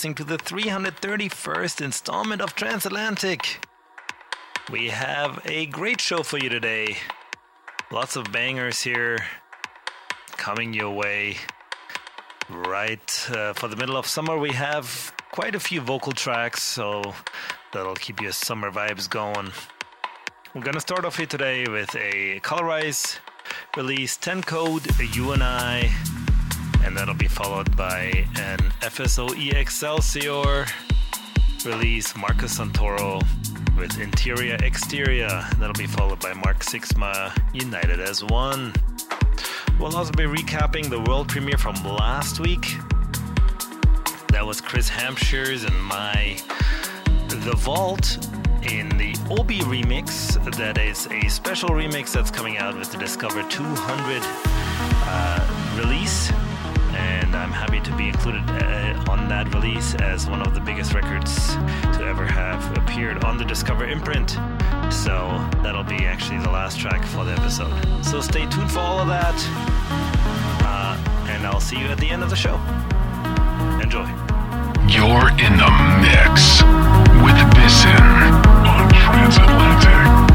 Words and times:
listening 0.00 0.14
to 0.14 0.24
the 0.24 0.38
331st 0.38 1.82
installment 1.82 2.40
of 2.40 2.54
Transatlantic. 2.54 3.62
We 4.72 4.88
have 4.88 5.42
a 5.44 5.66
great 5.66 6.00
show 6.00 6.22
for 6.22 6.38
you 6.38 6.48
today. 6.48 6.96
Lots 7.92 8.16
of 8.16 8.32
bangers 8.32 8.80
here 8.80 9.18
coming 10.38 10.72
your 10.72 10.90
way. 10.90 11.36
Right 12.48 13.28
uh, 13.30 13.52
for 13.52 13.68
the 13.68 13.76
middle 13.76 13.98
of 13.98 14.06
summer, 14.06 14.38
we 14.38 14.52
have 14.52 15.12
quite 15.32 15.54
a 15.54 15.60
few 15.60 15.82
vocal 15.82 16.12
tracks, 16.12 16.62
so 16.62 17.02
that'll 17.74 17.94
keep 17.94 18.22
your 18.22 18.32
summer 18.32 18.70
vibes 18.70 19.06
going. 19.06 19.52
We're 20.54 20.62
gonna 20.62 20.80
start 20.80 21.04
off 21.04 21.18
here 21.18 21.26
today 21.26 21.66
with 21.68 21.94
a 21.94 22.40
Colorize 22.40 23.18
release 23.76 24.16
10 24.16 24.44
code, 24.44 24.86
You 25.14 25.32
and 25.32 25.42
I 25.42 25.92
and 26.84 26.96
that'll 26.96 27.14
be 27.14 27.28
followed 27.28 27.76
by 27.76 28.26
an 28.36 28.58
FSOE 28.80 29.54
Excelsior 29.54 30.66
release, 31.64 32.16
Marcus 32.16 32.58
Santoro 32.58 33.22
with 33.76 33.98
Interior 33.98 34.56
Exterior. 34.62 35.28
That'll 35.58 35.72
be 35.74 35.86
followed 35.86 36.20
by 36.20 36.32
Mark 36.34 36.60
Sixma 36.60 37.36
United 37.54 38.00
as 38.00 38.24
One. 38.24 38.72
We'll 39.78 39.94
also 39.96 40.12
be 40.12 40.24
recapping 40.24 40.90
the 40.90 41.00
world 41.00 41.28
premiere 41.28 41.58
from 41.58 41.74
last 41.84 42.40
week. 42.40 42.76
That 44.28 44.44
was 44.44 44.60
Chris 44.60 44.88
Hampshire's 44.88 45.64
and 45.64 45.82
my 45.84 46.38
The 47.28 47.56
Vault 47.56 48.18
in 48.70 48.88
the 48.98 49.16
Obi 49.30 49.60
remix. 49.60 50.34
That 50.56 50.78
is 50.78 51.06
a 51.06 51.28
special 51.28 51.70
remix 51.70 52.12
that's 52.12 52.30
coming 52.30 52.58
out 52.58 52.76
with 52.76 52.92
the 52.92 52.98
Discover 52.98 53.42
200 53.48 54.22
uh, 55.06 55.80
release 55.82 56.30
and 56.94 57.34
I'm 57.34 57.52
happy 57.52 57.80
to 57.80 57.96
be 57.96 58.08
included 58.08 58.42
uh, 58.48 59.04
on 59.10 59.28
that 59.28 59.52
release 59.54 59.94
as 59.96 60.26
one 60.28 60.42
of 60.42 60.54
the 60.54 60.60
biggest 60.60 60.94
records 60.94 61.54
to 61.96 62.04
ever 62.04 62.26
have 62.26 62.76
appeared 62.78 63.24
on 63.24 63.38
the 63.38 63.44
Discover 63.44 63.86
imprint. 63.86 64.30
So 64.92 65.38
that'll 65.62 65.84
be 65.84 66.04
actually 66.06 66.38
the 66.38 66.50
last 66.50 66.78
track 66.78 67.04
for 67.04 67.24
the 67.24 67.32
episode. 67.32 67.72
So 68.04 68.20
stay 68.20 68.46
tuned 68.46 68.72
for 68.72 68.80
all 68.80 68.98
of 69.00 69.08
that, 69.08 69.34
uh, 70.64 70.96
and 71.28 71.46
I'll 71.46 71.60
see 71.60 71.78
you 71.78 71.86
at 71.86 71.98
the 71.98 72.10
end 72.10 72.22
of 72.22 72.30
the 72.30 72.36
show. 72.36 72.56
Enjoy. 73.82 74.06
You're 74.88 75.30
in 75.38 75.56
the 75.56 75.70
mix 76.02 76.62
with 77.22 77.38
Bissin 77.54 78.30
on 78.66 78.88
Transatlantic. 78.90 80.29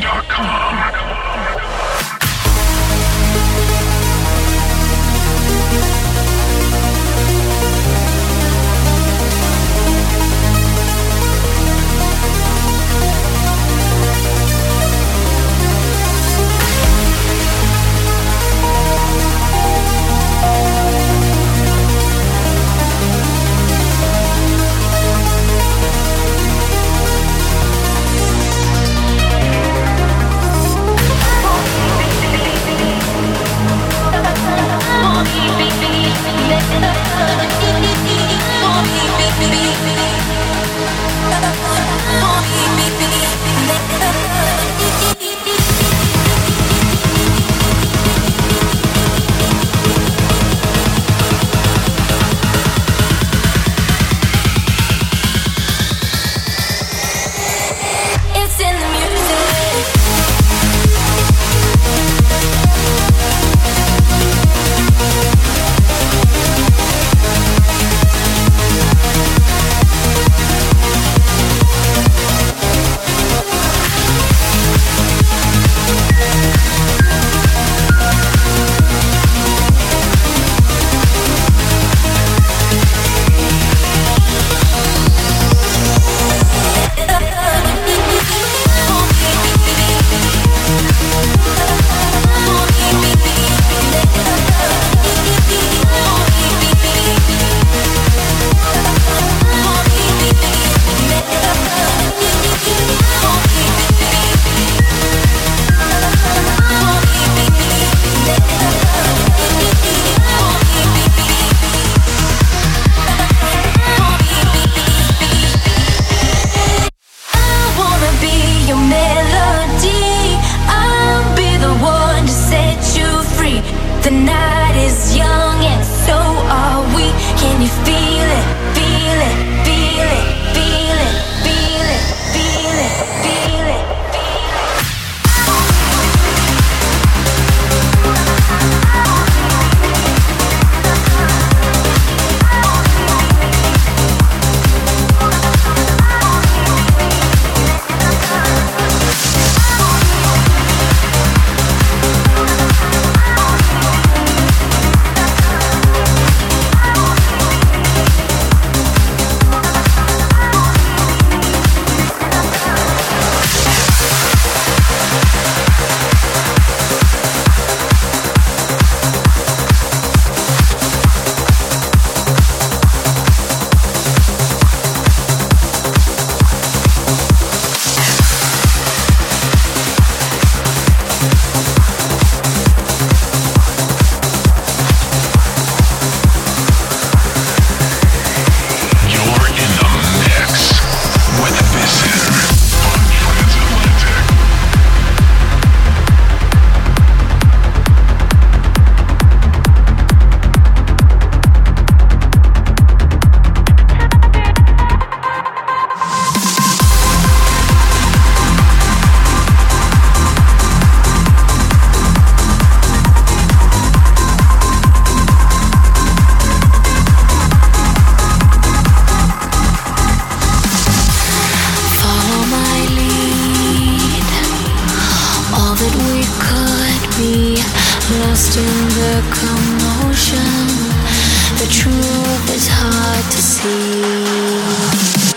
Patreon.com 0.00 1.13
lost 228.10 228.56
in 228.56 228.88
the 228.98 229.22
commotion. 229.32 230.38
The 231.58 231.66
truth 231.70 232.54
is 232.54 232.68
hard 232.68 233.24
to 233.30 233.38
see. 233.38 235.33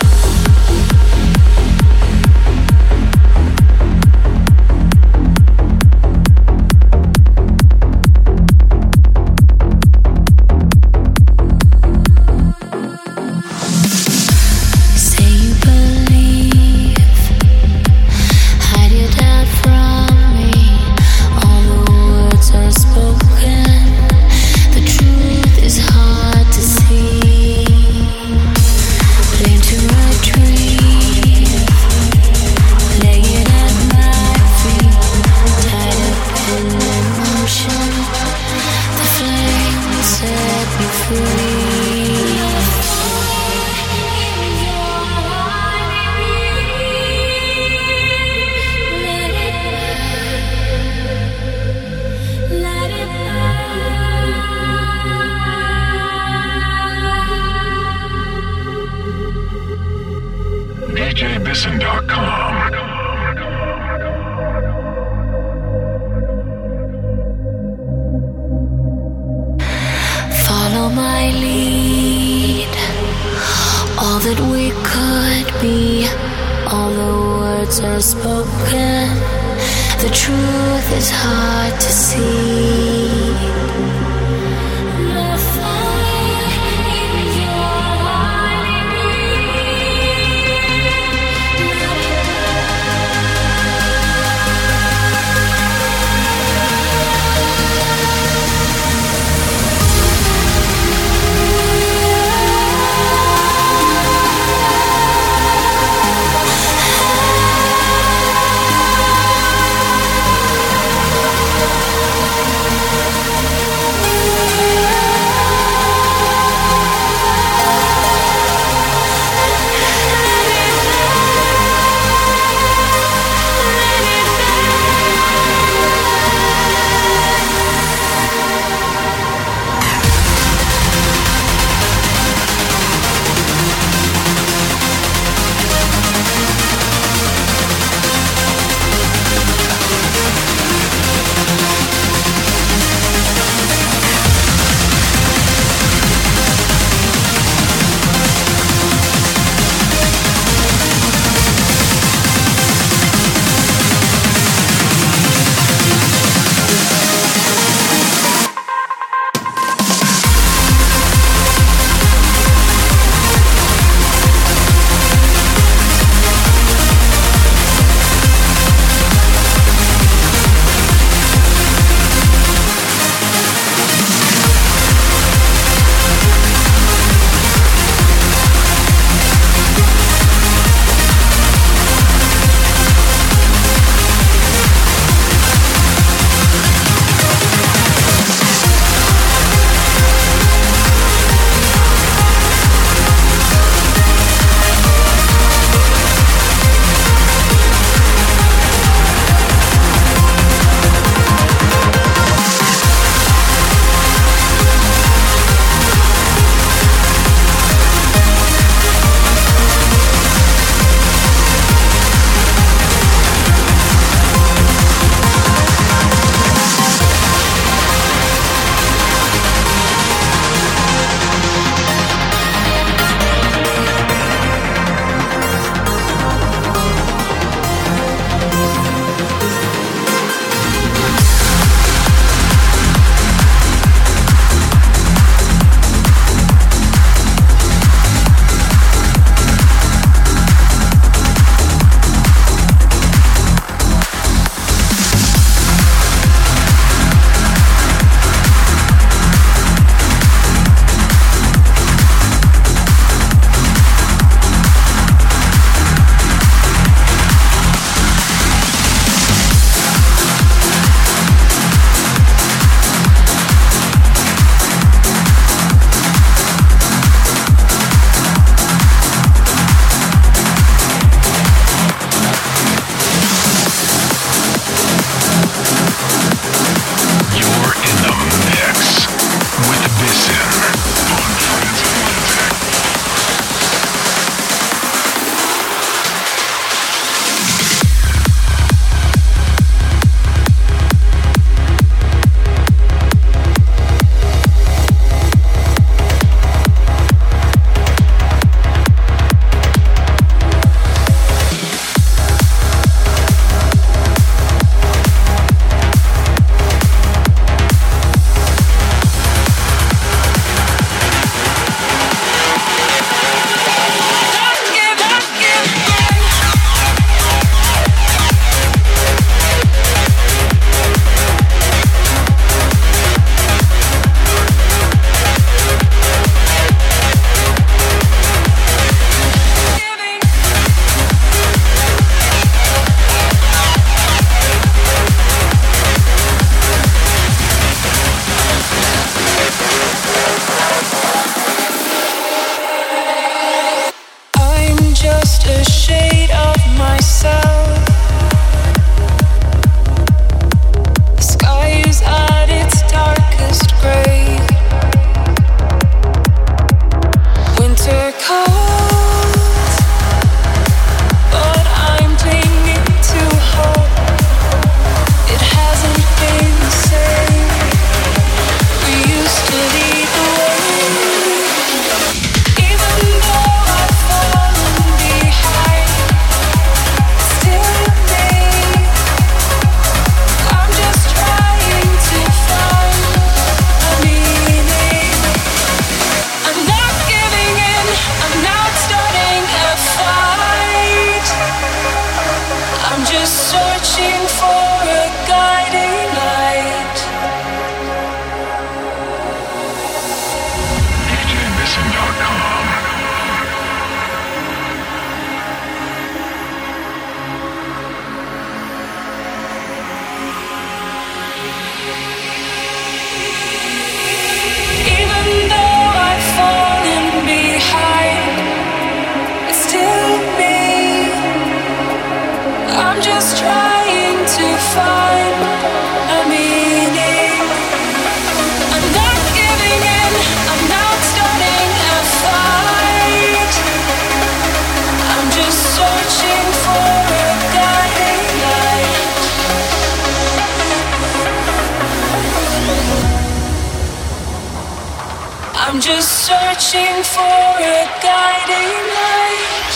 Searching 446.28 447.02
for 447.04 447.40
a 447.56 447.88
guiding 448.04 448.72
light. 448.92 449.67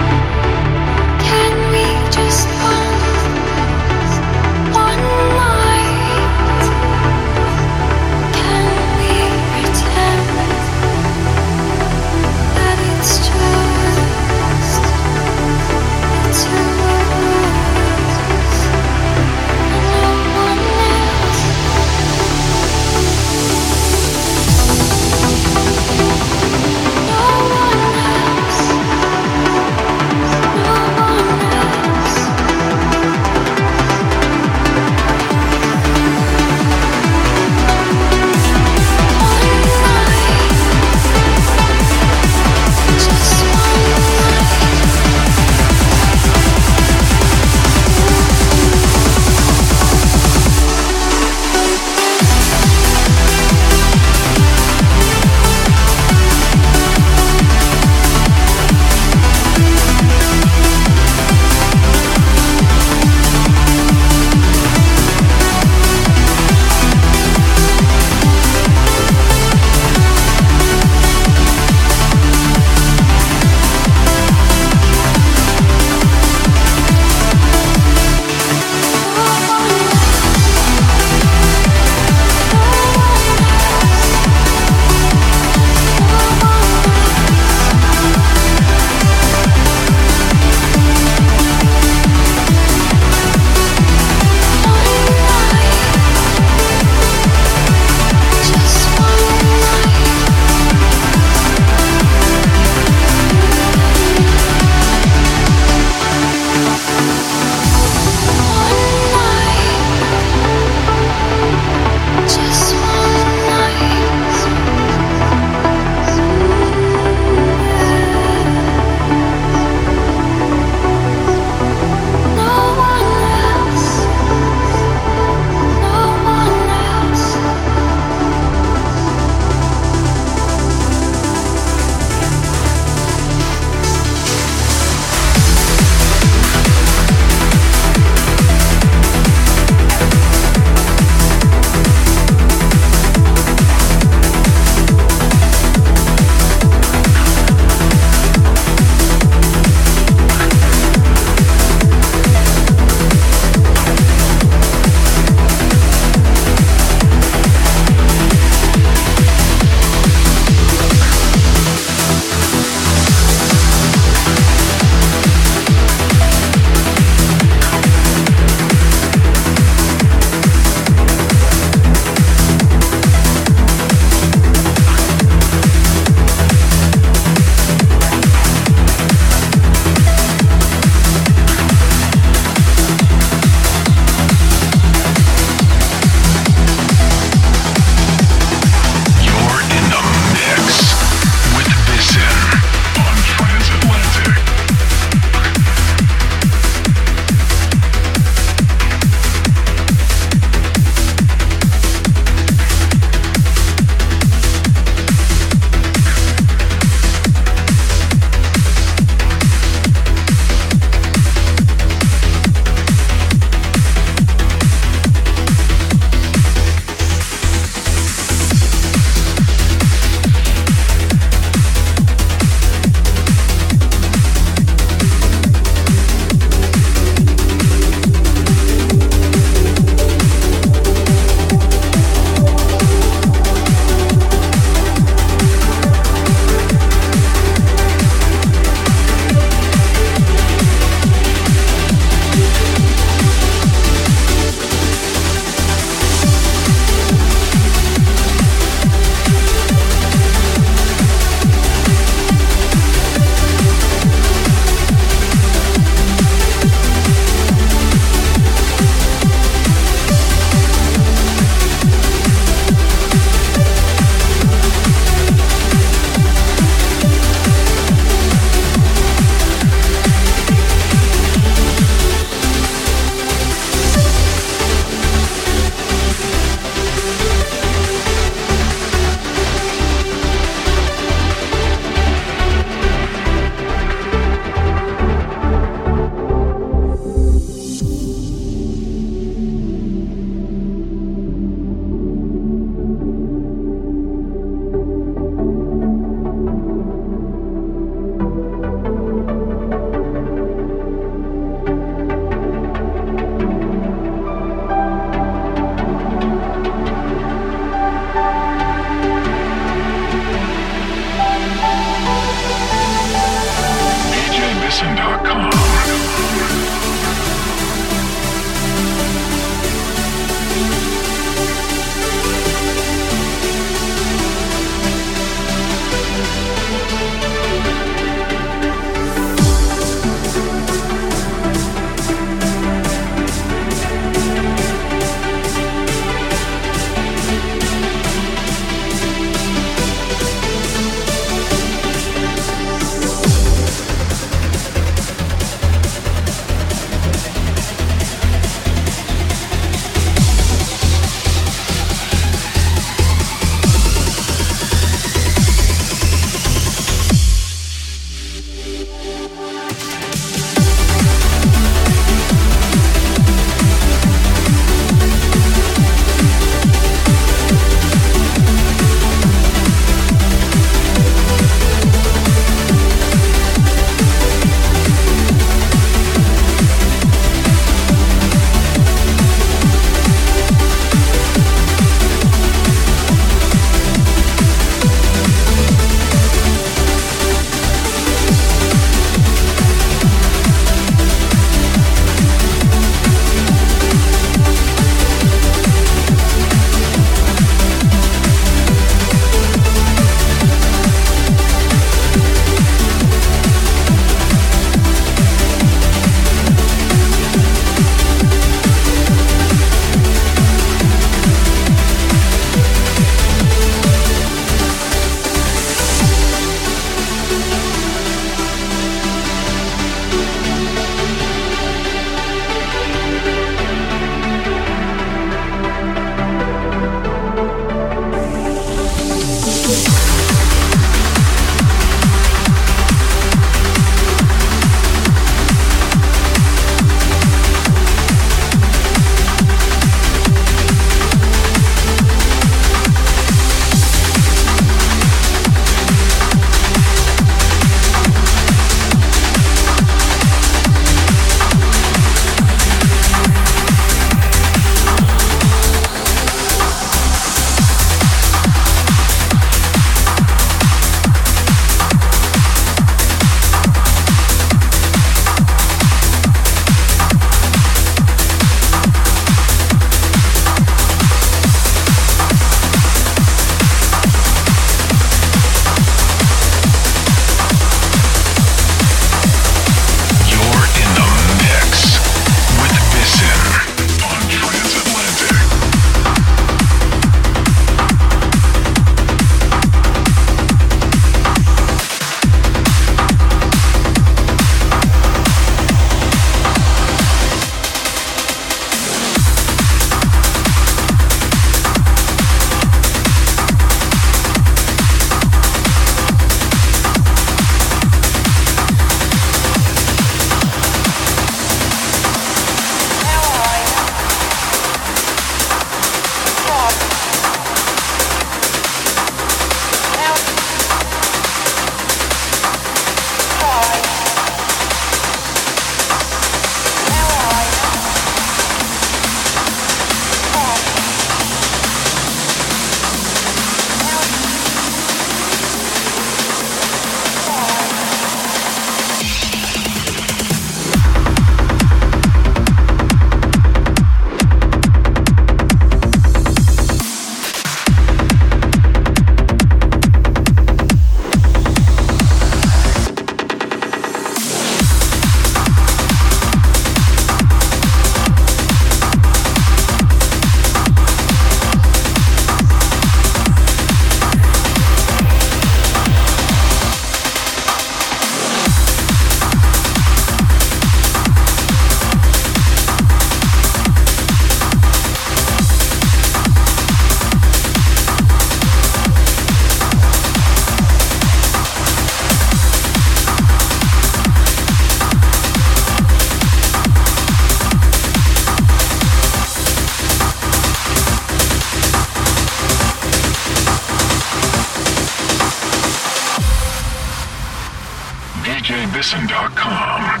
Listen.com. 598.81 600.00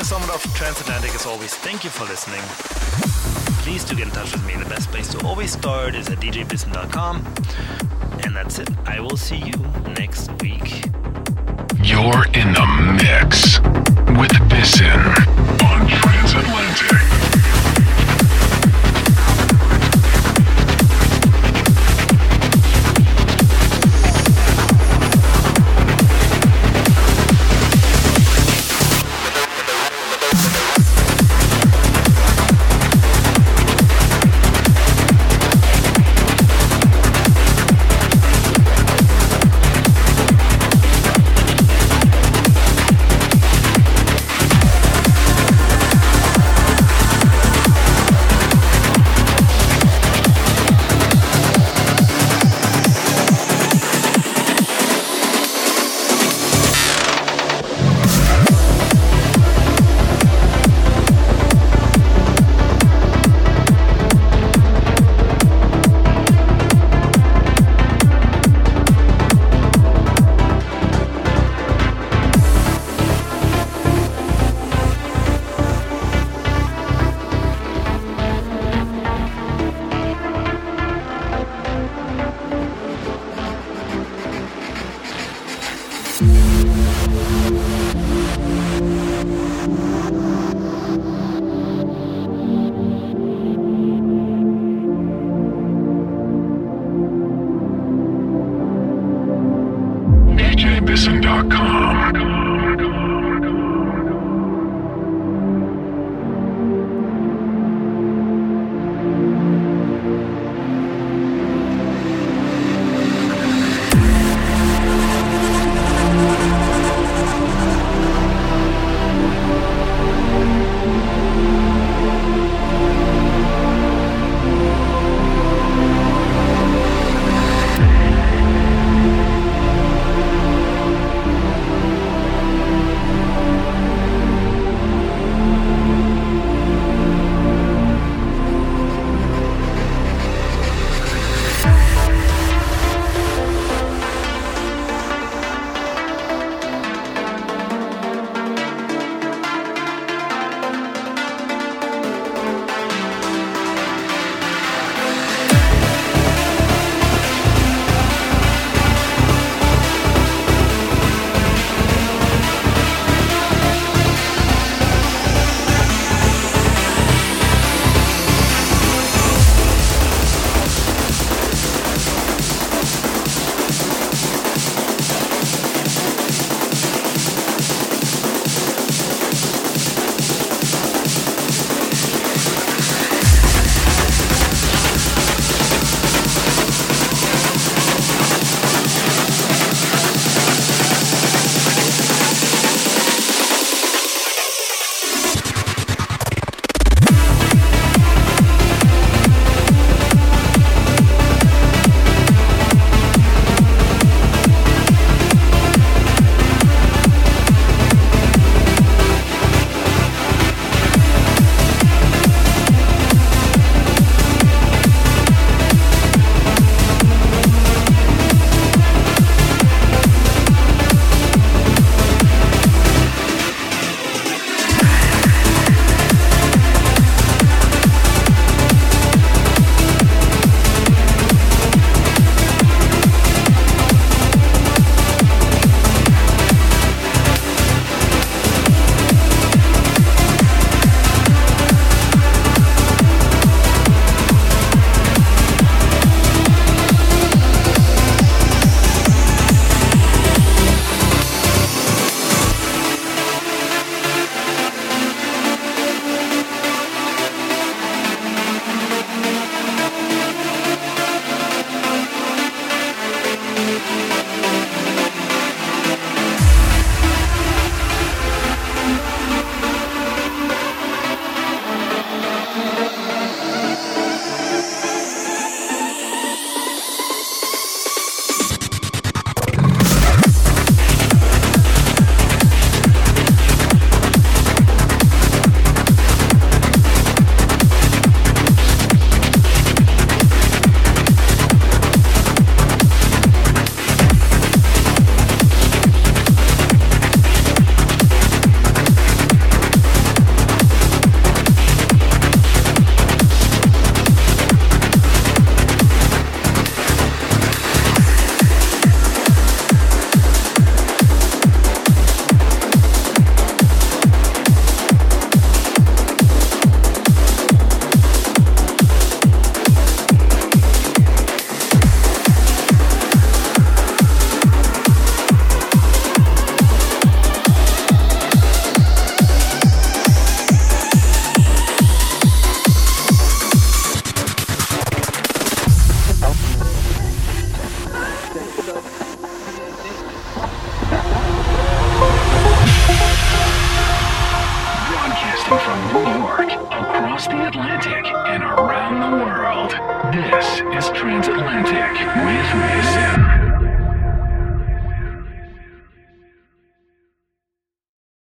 Dennis 0.00 0.08
Sommer 0.08 0.32
of 0.32 0.42
Transatlantic 0.54 1.14
as 1.14 1.26
always. 1.26 1.54
Thank 1.56 1.84
you 1.84 1.90
for 1.90 2.04
listening. 2.04 2.40
Please 3.62 3.84
do 3.84 3.94
get 3.94 4.06
in 4.06 4.14
touch 4.14 4.32
with 4.32 4.46
me. 4.46 4.56
The 4.56 4.64
best 4.64 4.88
place 4.88 5.08
to 5.08 5.26
always 5.26 5.52
start 5.52 5.94
is 5.94 6.08
at 6.08 6.20
djbisson.com. 6.20 7.16
And 8.24 8.34
that's 8.34 8.58
it. 8.60 8.70
I 8.86 8.98
will 9.00 9.18
see 9.18 9.36
you 9.36 9.52
next 9.98 10.30
week. 10.40 10.86
You're 11.84 12.24
in 12.32 12.54
the 12.54 12.96
mix 12.96 13.60
with 14.18 14.32
Bison 14.48 15.00
on 15.68 15.86
Transatlantic. 15.86 17.19